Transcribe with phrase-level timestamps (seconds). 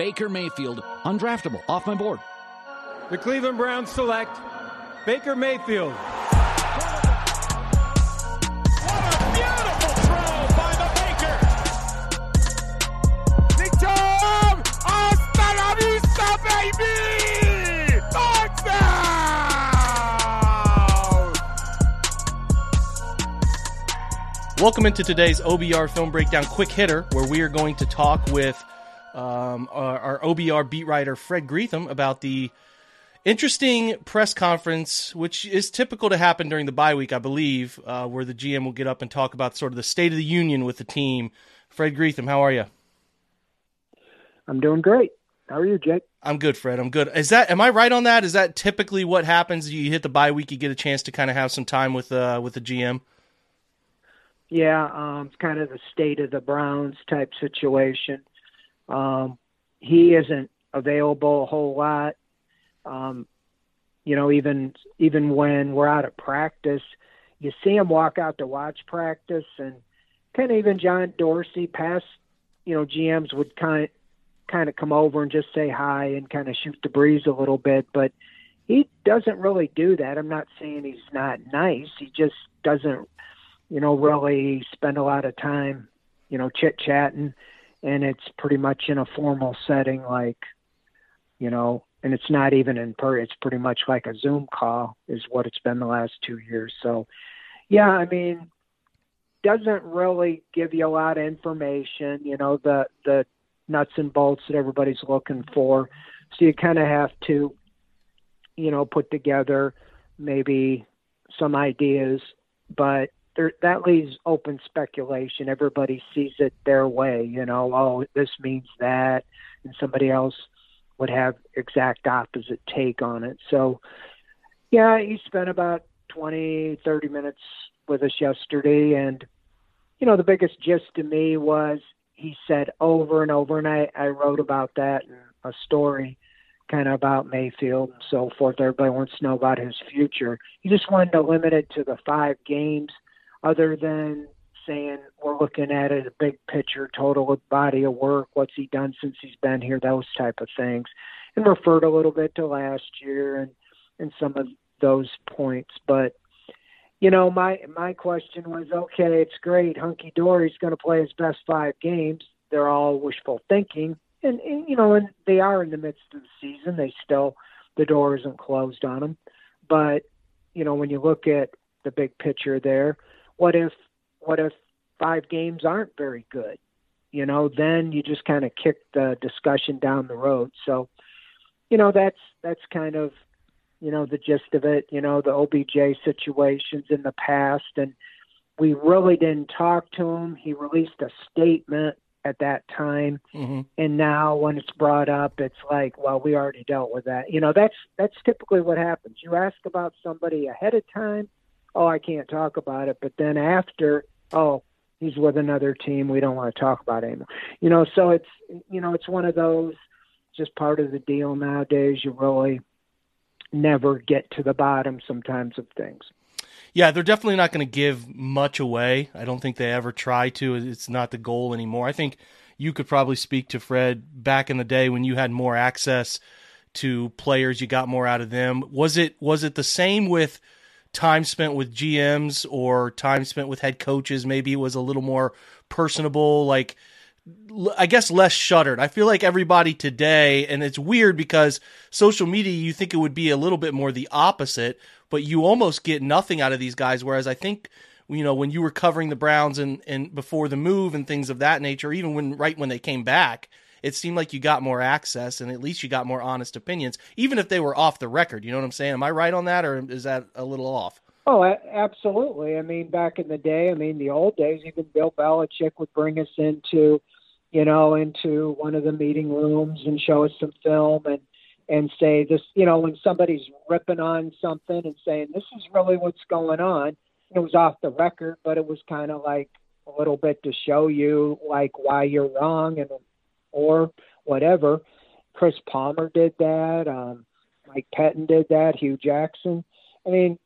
[0.00, 2.20] Baker Mayfield, undraftable, off my board.
[3.10, 4.34] The Cleveland Browns select
[5.04, 5.92] Baker Mayfield.
[5.92, 6.14] What
[9.04, 11.36] a beautiful throw by the Baker.
[13.58, 14.62] Big Tom!
[14.88, 18.00] Oxballista, baby!
[24.62, 28.64] Welcome into today's OBR Film Breakdown Quick Hitter, where we are going to talk with
[29.14, 32.50] um, our, our, OBR beat writer Fred Greetham about the
[33.24, 38.06] interesting press conference, which is typical to happen during the bye week, I believe, uh,
[38.06, 40.24] where the GM will get up and talk about sort of the state of the
[40.24, 41.30] union with the team.
[41.68, 42.64] Fred Greetham, how are you?
[44.46, 45.12] I'm doing great.
[45.48, 46.02] How are you, Jake?
[46.22, 46.78] I'm good, Fred.
[46.78, 47.10] I'm good.
[47.14, 48.24] Is that am I right on that?
[48.24, 49.72] Is that typically what happens?
[49.72, 51.94] You hit the bye week, you get a chance to kind of have some time
[51.94, 53.00] with uh, with the GM.
[54.48, 58.20] Yeah, um, it's kind of the state of the Browns type situation.
[58.90, 59.38] Um,
[59.78, 62.16] he isn't available a whole lot.
[62.84, 63.26] Um,
[64.04, 66.82] you know, even even when we're out of practice,
[67.38, 69.74] you see him walk out to watch practice, and
[70.34, 72.04] kind of even John Dorsey, past
[72.64, 73.90] you know GMs would kind of
[74.48, 77.30] kind of come over and just say hi and kind of shoot the breeze a
[77.30, 78.12] little bit, but
[78.66, 80.18] he doesn't really do that.
[80.18, 81.88] I'm not saying he's not nice.
[81.98, 83.08] He just doesn't
[83.70, 85.88] you know, really spend a lot of time,
[86.28, 87.32] you know, chit chatting,
[87.82, 90.38] and it's pretty much in a formal setting, like,
[91.38, 93.18] you know, and it's not even in per.
[93.18, 96.72] It's pretty much like a Zoom call, is what it's been the last two years.
[96.82, 97.06] So,
[97.68, 98.50] yeah, I mean,
[99.42, 103.24] doesn't really give you a lot of information, you know, the the
[103.68, 105.88] nuts and bolts that everybody's looking for.
[106.38, 107.54] So you kind of have to,
[108.56, 109.74] you know, put together
[110.18, 110.86] maybe
[111.38, 112.20] some ideas,
[112.76, 115.48] but there, that leaves open speculation.
[115.48, 119.24] Everybody sees it their way, you know, oh, this means that,
[119.64, 120.34] and somebody else
[120.98, 123.38] would have exact opposite take on it.
[123.50, 123.80] So,
[124.70, 127.40] yeah, he spent about 20, 30 minutes
[127.88, 129.24] with us yesterday, and,
[129.98, 131.78] you know, the biggest gist to me was
[132.14, 136.18] he said over and over, and I, I wrote about that in a story
[136.70, 138.60] kind of about Mayfield and so forth.
[138.60, 140.38] Everybody wants to know about his future.
[140.60, 142.90] He just wanted to limit it to the five games–
[143.42, 144.28] other than
[144.66, 148.94] saying we're looking at it a big picture, total body of work, what's he done
[149.00, 150.86] since he's been here, those type of things,
[151.36, 153.50] and referred a little bit to last year and
[153.98, 154.46] and some of
[154.80, 155.70] those points.
[155.86, 156.14] But
[157.00, 161.12] you know, my my question was, okay, it's great, hunky dory's going to play his
[161.16, 162.24] best five games.
[162.50, 166.20] They're all wishful thinking, and, and you know, and they are in the midst of
[166.20, 166.76] the season.
[166.76, 167.36] They still
[167.76, 169.16] the door isn't closed on them,
[169.68, 170.02] but
[170.54, 171.50] you know, when you look at
[171.84, 172.98] the big picture there
[173.40, 173.72] what if
[174.18, 174.52] what if
[174.98, 176.58] five games aren't very good?
[177.10, 180.52] You know, then you just kind of kick the discussion down the road.
[180.66, 180.90] So,
[181.70, 183.12] you know, that's that's kind of
[183.80, 184.84] you know the gist of it.
[184.90, 187.94] You know, the OBJ situations in the past, and
[188.58, 190.36] we really didn't talk to him.
[190.36, 191.96] He released a statement
[192.26, 193.62] at that time mm-hmm.
[193.78, 197.40] and now when it's brought up it's like well we already dealt with that you
[197.40, 201.26] know that's that's typically what happens you ask about somebody ahead of time
[201.74, 202.98] oh, I can't talk about it.
[203.00, 204.62] But then after, oh,
[204.98, 206.08] he's with another team.
[206.08, 207.28] We don't want to talk about it anymore.
[207.60, 208.28] You know, so it's
[208.70, 209.74] you know it's one of those
[210.36, 211.98] just part of the deal nowadays.
[212.04, 212.60] You really
[213.52, 216.02] never get to the bottom sometimes of things.
[216.72, 219.10] Yeah, they're definitely not going to give much away.
[219.12, 220.54] I don't think they ever try to.
[220.54, 221.88] It's not the goal anymore.
[221.88, 222.16] I think
[222.56, 226.20] you could probably speak to Fred back in the day when you had more access
[226.72, 228.62] to players, you got more out of them.
[228.70, 230.40] Was it was it the same with
[230.92, 235.32] time spent with GMs or time spent with head coaches maybe was a little more
[235.68, 236.76] personable, like
[237.76, 238.80] I guess less shuttered.
[238.80, 243.14] I feel like everybody today, and it's weird because social media, you think it would
[243.14, 244.80] be a little bit more the opposite,
[245.10, 247.04] but you almost get nothing out of these guys.
[247.04, 247.68] Whereas I think,
[248.08, 251.30] you know, when you were covering the Browns and, and before the move and things
[251.30, 253.48] of that nature, even when right when they came back,
[253.82, 256.98] it seemed like you got more access and at least you got more honest opinions,
[257.16, 258.44] even if they were off the record.
[258.44, 258.94] You know what I'm saying?
[258.94, 261.00] Am I right on that, or is that a little off?
[261.26, 262.56] Oh, absolutely.
[262.56, 265.92] I mean, back in the day, I mean, the old days, even Bill Belichick would
[265.92, 267.00] bring us into,
[267.52, 271.20] you know, into one of the meeting rooms and show us some film and
[271.68, 275.96] and say this, you know, when somebody's ripping on something and saying this is really
[275.96, 276.96] what's going on.
[277.32, 279.48] It was off the record, but it was kind of like
[279.86, 282.90] a little bit to show you like why you're wrong and
[283.52, 283.90] or
[284.24, 284.80] whatever.
[285.34, 286.86] Chris Palmer did that.
[286.88, 287.24] Um,
[287.66, 288.76] Mike Pettine did that.
[288.76, 289.64] Hue Jackson.
[290.06, 290.38] I mean,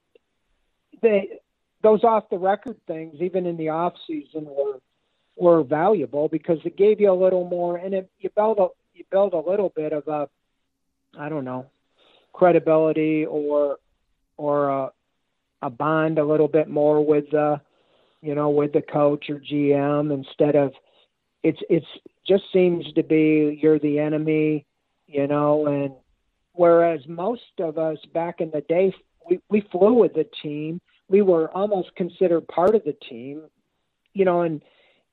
[1.03, 1.39] they
[1.83, 4.81] those off the record things, even in the off season, were
[5.37, 9.05] were valuable because it gave you a little more, and it, you build a you
[9.11, 10.29] build a little bit of a,
[11.19, 11.67] I don't know,
[12.33, 13.79] credibility or
[14.37, 14.93] or a,
[15.63, 17.61] a bond a little bit more with the,
[18.21, 20.73] you know, with the coach or GM instead of
[21.45, 21.87] it's it's
[22.27, 24.67] just seems to be you're the enemy,
[25.07, 25.93] you know, and
[26.53, 28.93] whereas most of us back in the day
[29.29, 30.81] we, we flew with the team.
[31.09, 33.43] We were almost considered part of the team,
[34.15, 34.63] you know, and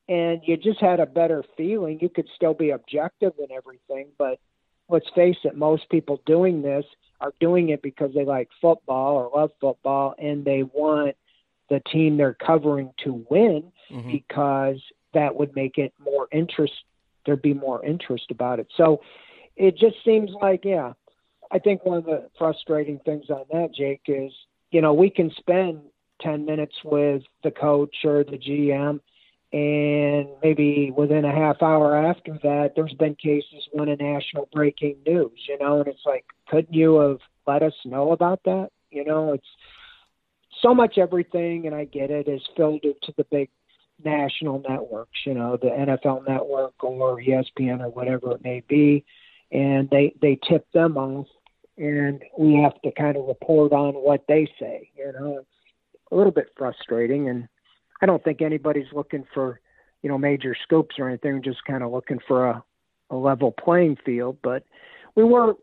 [0.08, 2.00] and you just had a better feeling.
[2.02, 4.40] You could still be objective and everything, but
[4.90, 6.86] let's face it, most people doing this
[7.20, 11.16] are doing it because they like football or love football and they want
[11.70, 14.12] the team they're covering to win mm-hmm.
[14.12, 14.82] because
[15.14, 16.74] that would make it more interest
[17.26, 18.68] there'd be more interest about it.
[18.78, 19.02] So
[19.56, 20.94] it just seems like, yeah,
[21.52, 24.32] I think one of the frustrating things on that, Jake, is
[24.72, 25.82] you know we can spend
[26.22, 29.00] ten minutes with the coach or the GM,
[29.54, 34.98] and maybe within a half hour after that, there's been cases when a national breaking
[35.06, 38.70] news, you know, and it's like, couldn't you have let us know about that?
[38.90, 39.48] You know, it's
[40.62, 43.50] so much everything, and I get it, is filtered to the big
[44.04, 49.06] national networks, you know, the NFL network or ESPN or whatever it may be,
[49.52, 51.28] and they they tip them off
[51.82, 54.92] and we have to kind of report on what they say.
[54.96, 55.48] You know, it's
[56.12, 57.48] a little bit frustrating, and
[58.02, 59.60] I don't think anybody's looking for
[60.04, 61.42] you know major scoops or anything.
[61.42, 62.64] Just kind of looking for a,
[63.10, 64.38] a level playing field.
[64.44, 64.64] But
[65.16, 65.56] we were,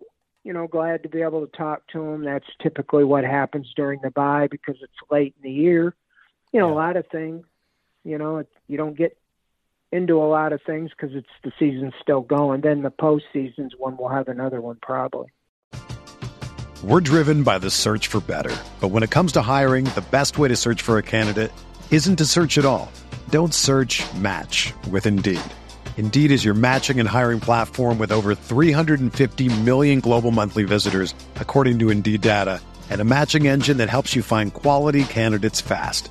[0.45, 2.25] you know, glad to be able to talk to them.
[2.25, 5.95] That's typically what happens during the bye because it's late in the year.
[6.53, 6.75] You know, yeah.
[6.75, 7.45] a lot of things.
[8.09, 9.19] You know, it, you don't get
[9.93, 12.63] into a lot of things because it's the season's still going.
[12.63, 15.27] Then the postseason's when we'll have another one probably.
[16.83, 18.57] We're driven by the search for better.
[18.81, 21.53] But when it comes to hiring, the best way to search for a candidate
[21.91, 22.91] isn't to search at all.
[23.29, 25.41] Don't search match with Indeed.
[25.99, 31.79] Indeed is your matching and hiring platform with over 350 million global monthly visitors, according
[31.81, 36.11] to Indeed data, and a matching engine that helps you find quality candidates fast.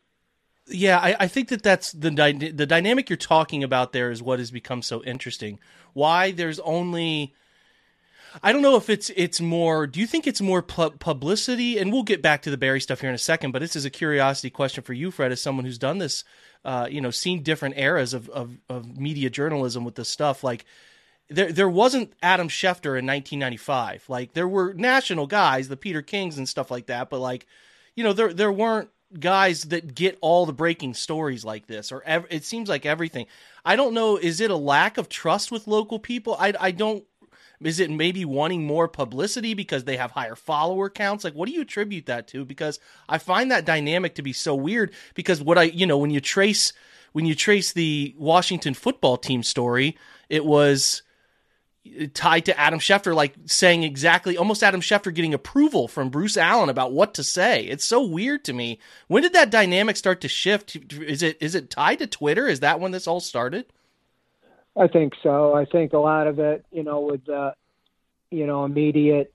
[0.71, 2.09] yeah, I, I think that that's the
[2.53, 5.59] the dynamic you're talking about there is what has become so interesting.
[5.93, 7.33] Why there's only
[8.41, 9.87] I don't know if it's it's more.
[9.87, 11.77] Do you think it's more pu- publicity?
[11.77, 13.51] And we'll get back to the Berry stuff here in a second.
[13.51, 16.23] But this is a curiosity question for you, Fred, as someone who's done this,
[16.63, 20.43] uh, you know, seen different eras of, of of media journalism with this stuff.
[20.43, 20.65] Like
[21.29, 24.05] there there wasn't Adam Schefter in 1995.
[24.07, 27.09] Like there were national guys, the Peter Kings and stuff like that.
[27.09, 27.47] But like,
[27.95, 32.01] you know, there there weren't guys that get all the breaking stories like this or
[32.05, 33.25] ev- it seems like everything
[33.65, 37.03] i don't know is it a lack of trust with local people i, I don't
[37.63, 41.23] is it maybe wanting more publicity because they have higher follower counts?
[41.23, 42.43] Like, what do you attribute that to?
[42.43, 44.91] Because I find that dynamic to be so weird.
[45.13, 46.73] Because what I, you know, when you trace
[47.13, 49.97] when you trace the Washington football team story,
[50.29, 51.03] it was
[52.13, 56.69] tied to Adam Schefter, like saying exactly, almost Adam Schefter getting approval from Bruce Allen
[56.69, 57.63] about what to say.
[57.65, 58.79] It's so weird to me.
[59.07, 60.75] When did that dynamic start to shift?
[60.93, 62.47] Is it is it tied to Twitter?
[62.47, 63.65] Is that when this all started?
[64.75, 65.53] I think so.
[65.53, 67.53] I think a lot of it, you know, with the,
[68.29, 69.33] you know, immediate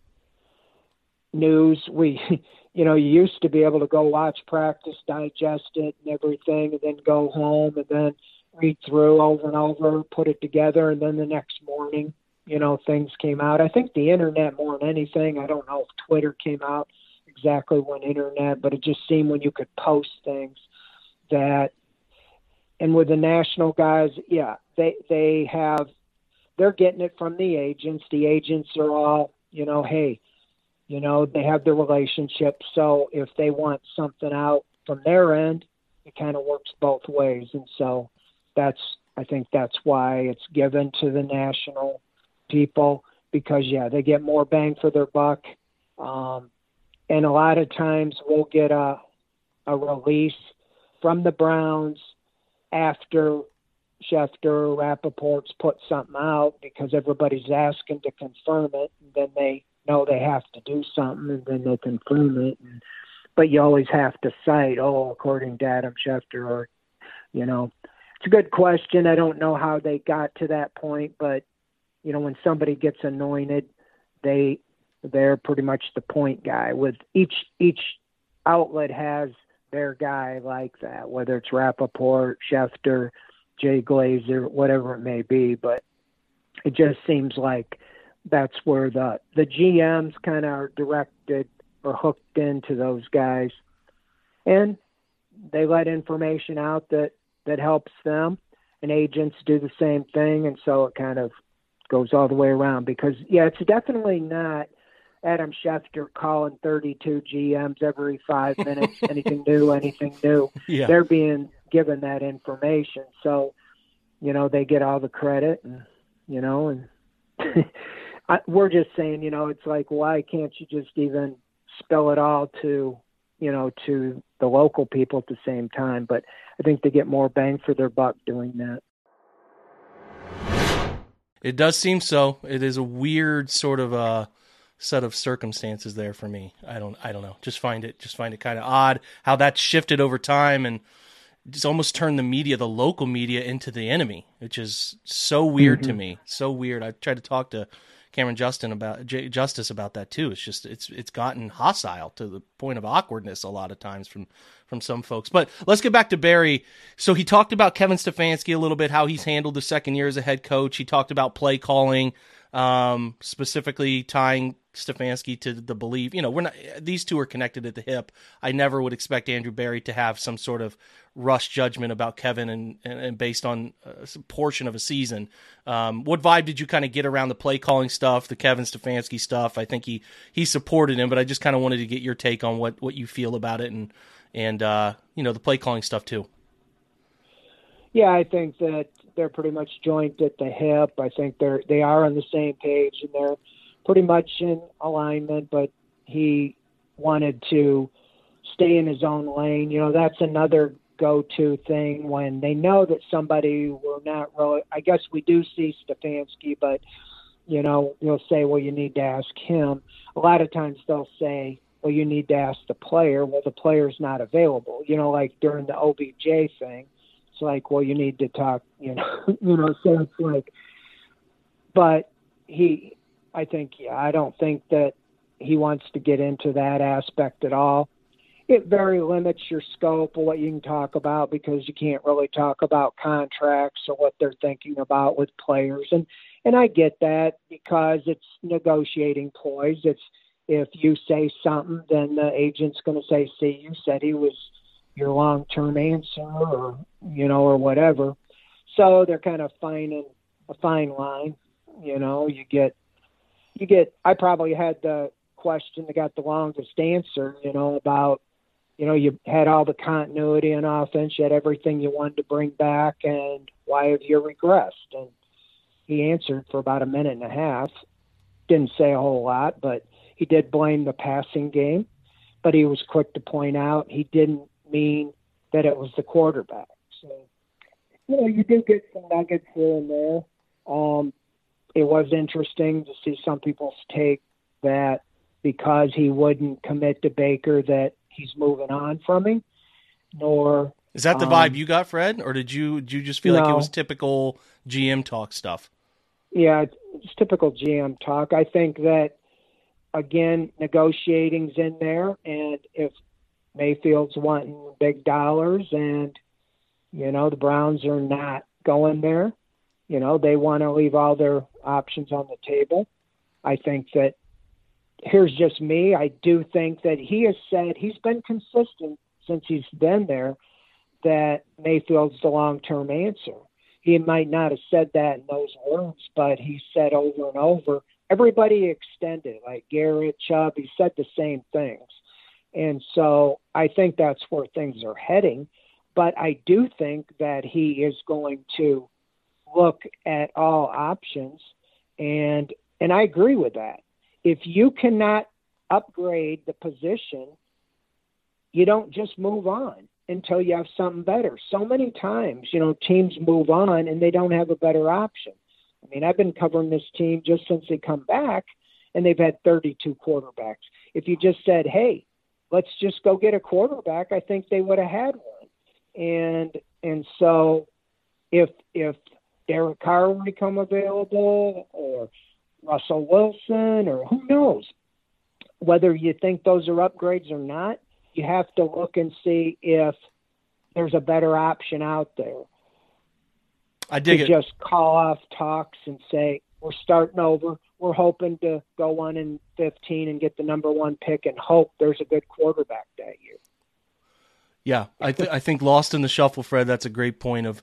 [1.33, 2.21] news, we,
[2.75, 6.73] you know, you used to be able to go watch practice, digest it and everything,
[6.73, 8.15] and then go home and then
[8.55, 12.15] read through over and over, put it together, and then the next morning,
[12.47, 13.61] you know, things came out.
[13.61, 15.38] I think the internet more than anything.
[15.38, 16.88] I don't know if Twitter came out
[17.26, 20.57] exactly when internet, but it just seemed when you could post things
[21.31, 21.73] that
[22.79, 25.88] and with the national guys, yeah, they they have
[26.59, 28.05] they're getting it from the agents.
[28.11, 30.21] The agents are all, you know, hey,
[30.87, 32.61] you know, they have the relationship.
[32.75, 35.65] So if they want something out from their end,
[36.05, 37.49] it kind of works both ways.
[37.53, 38.11] And so
[38.55, 38.81] that's
[39.17, 42.00] I think that's why it's given to the national
[42.49, 45.45] people because yeah, they get more bang for their buck.
[45.99, 46.50] Um,
[47.09, 49.00] and a lot of times we'll get a
[49.67, 50.33] a release
[51.03, 51.99] from the Browns
[52.73, 53.41] after
[54.11, 58.93] Schefter, Rapoport's put something out because everybody's asking to confirm it.
[59.00, 62.59] And then they know they have to do something, and then they confirm it.
[62.61, 62.83] And,
[63.35, 66.69] but you always have to cite, oh, according to Adam Schefter, or
[67.33, 69.07] you know, it's a good question.
[69.07, 71.45] I don't know how they got to that point, but
[72.07, 73.69] you know, when somebody gets anointed,
[74.23, 74.61] they
[75.03, 76.73] they're pretty much the point guy.
[76.73, 77.81] With each each
[78.47, 79.31] outlet has
[79.73, 83.11] their guy like that, whether it's Rapoport, Schefter,
[83.61, 85.57] Jay Glazer, whatever it may be.
[85.57, 85.83] But
[86.65, 87.81] it just seems like
[88.31, 91.49] that's where the the GMs kind of are directed
[91.83, 93.51] or hooked into those guys,
[94.47, 94.79] and
[95.51, 97.11] they let information out that
[97.47, 98.39] that helps them,
[98.81, 101.33] and agents do the same thing, and so it kind of
[101.88, 102.85] goes all the way around.
[102.85, 104.69] Because yeah, it's definitely not
[105.25, 110.50] Adam Schefter calling 32 GMs every five minutes, anything new, anything new.
[110.69, 110.87] Yeah.
[110.87, 113.55] They're being given that information, so
[114.21, 115.83] you know they get all the credit, and
[116.28, 116.88] you know, and
[118.28, 121.37] I, we're just saying, you know, it's like why can't you just even
[121.78, 122.97] spell it all to,
[123.38, 126.05] you know, to the local people at the same time?
[126.05, 126.25] But
[126.59, 128.81] I think they get more bang for their buck doing that.
[131.47, 132.38] It does seem so.
[132.43, 134.26] It is a weird sort of uh
[134.79, 136.53] set of circumstances there for me.
[136.67, 137.37] I don't I don't know.
[137.41, 140.81] Just find it just find it kind of odd how that's shifted over time and
[141.49, 145.83] just almost turned the media, the local media into the enemy, which is so weird
[145.83, 145.91] mm-hmm.
[145.91, 146.19] to me.
[146.25, 146.83] So weird.
[146.83, 147.69] I tried to talk to
[148.17, 150.31] Cameron Justin about J- Justice about that too.
[150.31, 154.09] It's just it's it's gotten hostile to the point of awkwardness a lot of times
[154.09, 154.27] from
[154.67, 155.29] from some folks.
[155.29, 156.65] But let's get back to Berry.
[156.97, 160.09] So he talked about Kevin Stefanski a little bit, how he's handled the second year
[160.09, 160.79] as a head coach.
[160.79, 162.15] He talked about play calling,
[162.55, 166.14] um, specifically tying Stefanski to the belief.
[166.14, 168.12] You know, we're not; these two are connected at the hip.
[168.42, 170.76] I never would expect Andrew Berry to have some sort of
[171.14, 175.28] rush judgment about Kevin and, and, and based on a portion of a season.
[175.66, 178.64] Um, what vibe did you kind of get around the play calling stuff, the Kevin
[178.64, 179.59] Stefanski stuff?
[179.59, 182.14] I think he he supported him, but I just kind of wanted to get your
[182.14, 183.92] take on what what you feel about it and
[184.35, 186.26] and uh, you know the play calling stuff too.
[187.92, 190.92] Yeah, I think that they're pretty much joint at the hip.
[191.00, 193.37] I think they're they are on the same page and they're
[193.87, 195.49] pretty much in alignment.
[195.50, 195.71] But
[196.05, 196.57] he
[196.99, 197.88] wanted to
[198.55, 199.71] stay in his own lane.
[199.71, 204.61] You know, that's another go-to thing when they know that somebody will not really.
[204.73, 206.81] I guess we do see Stefanski, but
[207.47, 209.83] you know, you'll say, well, you need to ask him.
[210.16, 213.25] A lot of times they'll say, well, you need to ask the player.
[213.25, 214.83] Well, the player's not available.
[214.87, 216.87] You know, like during the OBJ thing,
[217.33, 218.62] it's like, well, you need to talk.
[218.81, 219.75] You know, you know.
[219.85, 220.52] So it's like,
[221.75, 222.11] but
[222.49, 222.96] he,
[223.37, 224.95] I think, yeah, I don't think that
[225.38, 227.88] he wants to get into that aspect at all.
[228.49, 232.28] It very limits your scope of what you can talk about because you can't really
[232.28, 235.87] talk about contracts or what they're thinking about with players.
[235.90, 236.07] And
[236.45, 239.78] and I get that because it's negotiating ploys.
[239.83, 240.00] It's
[240.47, 244.37] if you say something, then the agent's going to say, "See, you said he was
[244.95, 248.14] your long-term answer," or you know, or whatever.
[248.76, 250.05] So they're kind of finding
[250.49, 251.35] a fine line.
[251.83, 252.76] You know, you get
[253.61, 253.95] you get.
[254.05, 257.37] I probably had the question that got the longest answer.
[257.43, 258.21] You know, about
[258.77, 262.25] you know, you had all the continuity on offense, you had everything you wanted to
[262.25, 264.71] bring back, and why have you regressed?
[264.93, 265.09] And
[265.87, 267.71] he answered for about a minute and a half.
[268.49, 271.87] Didn't say a whole lot, but he did blame the passing game.
[272.43, 275.13] But he was quick to point out he didn't mean
[275.53, 276.69] that it was the quarterback.
[277.01, 277.09] So,
[278.09, 280.21] you know, you do get some nuggets here and there.
[280.67, 281.13] Um,
[281.76, 284.23] it was interesting to see some people's take
[284.62, 285.02] that
[285.42, 289.45] because he wouldn't commit to Baker that he's moving on from him.
[290.14, 293.21] Nor is that the um, vibe you got, Fred, or did you did you just
[293.21, 293.42] feel no.
[293.42, 295.68] like it was typical GM talk stuff?
[296.30, 296.64] Yeah,
[296.95, 298.33] it's typical GM talk.
[298.33, 299.18] I think that
[299.92, 302.92] again, negotiating's in there, and if
[303.54, 306.18] Mayfield's wanting big dollars, and
[306.90, 309.35] you know the Browns are not going there,
[309.88, 312.87] you know they want to leave all their options on the table.
[313.45, 314.14] I think that
[315.02, 315.95] here's just me.
[315.95, 320.37] I do think that he has said he's been consistent since he's been there
[321.05, 323.38] that Mayfield's the long term answer.
[323.81, 327.83] He might not have said that in those words, but he said over and over,
[328.11, 331.87] everybody extended, like Garrett, Chubb, he said the same things.
[332.52, 335.47] And so I think that's where things are heading.
[335.95, 338.88] But I do think that he is going to
[339.55, 341.41] look at all options
[341.99, 343.81] and and I agree with that
[344.26, 345.29] if you cannot
[345.71, 347.29] upgrade the position,
[348.53, 351.38] you don't just move on until you have something better.
[351.53, 355.33] So many times, you know, teams move on and they don't have a better option.
[355.85, 358.47] I mean, I've been covering this team just since they come back,
[358.97, 360.67] and they've had 32 quarterbacks.
[360.93, 362.05] If you just said, "Hey,
[362.50, 365.49] let's just go get a quarterback," I think they would have had one.
[365.95, 367.69] And and so,
[368.33, 368.97] if if
[369.49, 372.09] Derek Carr would become available, or
[372.62, 374.65] Russell Wilson, or who knows,
[375.59, 377.79] whether you think those are upgrades or not,
[378.15, 379.95] you have to look and see if
[380.75, 382.43] there's a better option out there.
[383.88, 384.26] I dig it.
[384.26, 387.57] just call off talks and say we're starting over.
[387.79, 391.73] We're hoping to go one in fifteen and get the number one pick and hope
[391.79, 393.37] there's a good quarterback that year.
[394.65, 396.67] Yeah, I, th- I think lost in the shuffle, Fred.
[396.67, 397.62] That's a great point of,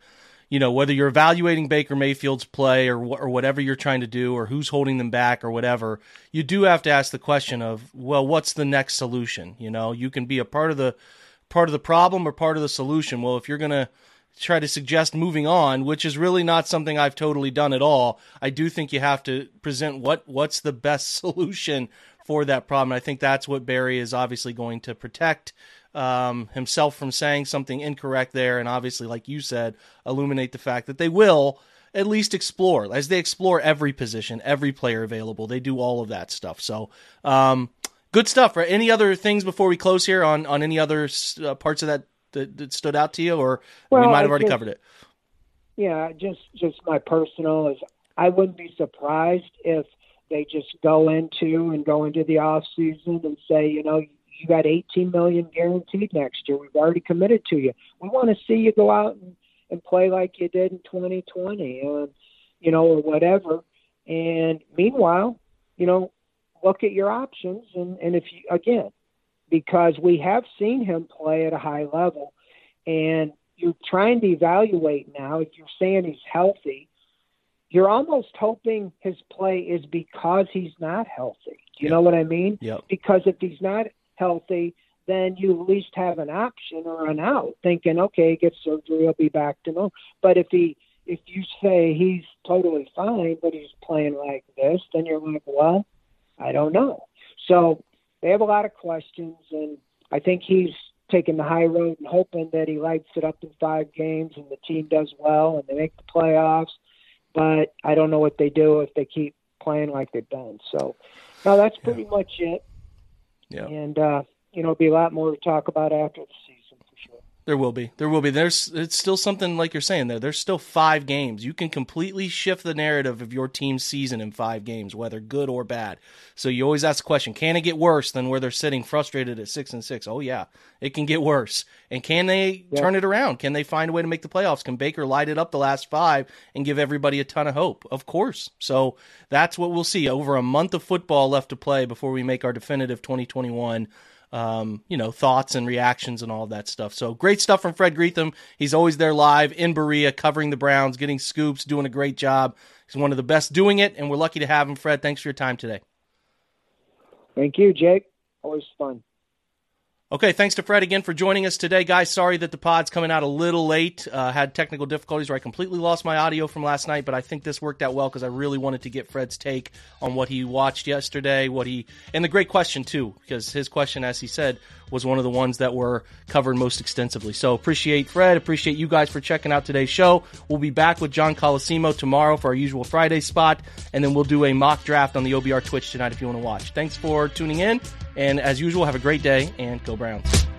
[0.53, 4.35] you know, whether you're evaluating Baker Mayfield's play or or whatever you're trying to do
[4.35, 5.99] or who's holding them back or whatever,
[6.31, 9.55] you do have to ask the question of, well, what's the next solution?
[9.57, 10.95] You know, you can be a part of the
[11.49, 13.23] part of the problem or part of the solution.
[13.23, 13.89] Well, if you're gonna
[14.39, 18.19] try to suggest moving on, which is really not something I've totally done at all,
[18.39, 21.89] I do think you have to present what what's the best solution
[22.27, 22.91] for that problem.
[22.91, 25.51] I think that's what Berry is obviously going to protect
[25.93, 30.87] um, himself from saying something incorrect there, and obviously, like you said, illuminate the fact
[30.87, 31.59] that they will
[31.93, 35.47] at least explore as they explore every position, every player available.
[35.47, 36.59] They do all of that stuff.
[36.59, 36.89] So,
[37.23, 37.69] um,
[38.11, 38.57] good stuff.
[38.57, 38.69] Right?
[38.69, 41.09] Any other things before we close here on on any other
[41.43, 44.29] uh, parts of that, that, that stood out to you, or well, we might have
[44.29, 44.81] already just, covered it?
[45.75, 47.77] Yeah, just just my personal is
[48.17, 49.85] I wouldn't be surprised if
[50.29, 54.01] they just go into and go into the off season and say, you know,
[54.39, 56.57] you got 18 million guaranteed next year.
[56.57, 57.73] We've already committed to you.
[58.01, 59.35] We want to see you go out and,
[59.69, 62.09] and play like you did in 2020, and
[62.59, 63.63] you know, or whatever.
[64.07, 65.39] And meanwhile,
[65.77, 66.11] you know,
[66.63, 68.91] look at your options, and and if you again,
[69.49, 72.33] because we have seen him play at a high level,
[72.85, 75.39] and you're trying to evaluate now.
[75.39, 76.89] If you're saying he's healthy,
[77.69, 81.59] you're almost hoping his play is because he's not healthy.
[81.77, 81.91] Do you Yep.
[81.91, 82.57] know what I mean?
[82.61, 82.81] Yep.
[82.89, 84.75] Because if he's not healthy,
[85.07, 89.01] then you at least have an option or an out, thinking, okay, he gets surgery,
[89.01, 89.93] he'll be back to normal.
[90.21, 95.05] But if he, if you say he's totally fine, but he's playing like this, then
[95.05, 95.85] you're like, well,
[96.39, 97.05] I don't know.
[97.47, 97.83] So
[98.21, 99.77] they have a lot of questions, and
[100.11, 100.73] I think he's
[101.11, 104.45] taking the high road and hoping that he lights it up in five games and
[104.49, 106.71] the team does well and they make the playoffs.
[107.35, 110.59] But I don't know what they do if they keep playing like they've done.
[110.71, 110.95] So,
[111.45, 112.63] no, that's pretty much it.
[113.53, 113.67] Yeah.
[113.67, 116.62] And uh, you know, be a lot more to talk about after the season.
[117.45, 117.91] There will be.
[117.97, 118.29] There will be.
[118.29, 120.19] There's it's still something like you're saying there.
[120.19, 121.43] There's still five games.
[121.43, 125.49] You can completely shift the narrative of your team's season in five games, whether good
[125.49, 125.99] or bad.
[126.35, 129.39] So you always ask the question, can it get worse than where they're sitting frustrated
[129.39, 130.07] at six and six?
[130.07, 130.45] Oh yeah,
[130.79, 131.65] it can get worse.
[131.91, 132.79] And can they Yeah.
[132.79, 133.39] turn it around?
[133.39, 134.63] Can they find a way to make the playoffs?
[134.63, 137.85] Can Baker light it up the last five and give everybody a ton of hope?
[137.91, 138.51] Of course.
[138.59, 138.95] So
[139.29, 140.07] that's what we'll see.
[140.07, 143.89] Over a month of football left to play before we make our definitive 2021
[144.33, 146.93] um, you know, thoughts and reactions and all that stuff.
[146.93, 148.33] So great stuff from Fred Greetham.
[148.57, 152.57] He's always there live in Berea, covering the Browns, getting scoops, doing a great job.
[152.87, 154.75] He's one of the best doing it, and we're lucky to have him.
[154.75, 155.81] Fred, thanks for your time today.
[157.35, 158.05] Thank you, Jake.
[158.41, 159.03] Always fun.
[160.13, 162.07] Okay, thanks to Fred again for joining us today, guys.
[162.07, 164.07] Sorry that the pod's coming out a little late.
[164.11, 167.21] Uh, had technical difficulties where I completely lost my audio from last night, but I
[167.21, 169.71] think this worked out well because I really wanted to get Fred's take
[170.03, 174.03] on what he watched yesterday, what he and the great question too, because his question,
[174.03, 174.59] as he said,
[174.91, 177.33] was one of the ones that were covered most extensively.
[177.33, 180.25] So appreciate Fred, appreciate you guys for checking out today's show.
[180.47, 183.61] We'll be back with John Colosimo tomorrow for our usual Friday spot,
[183.93, 186.37] and then we'll do a mock draft on the OBR Twitch tonight if you want
[186.37, 186.71] to watch.
[186.73, 187.81] Thanks for tuning in,
[188.15, 190.52] and as usual, have a great day and go Browns.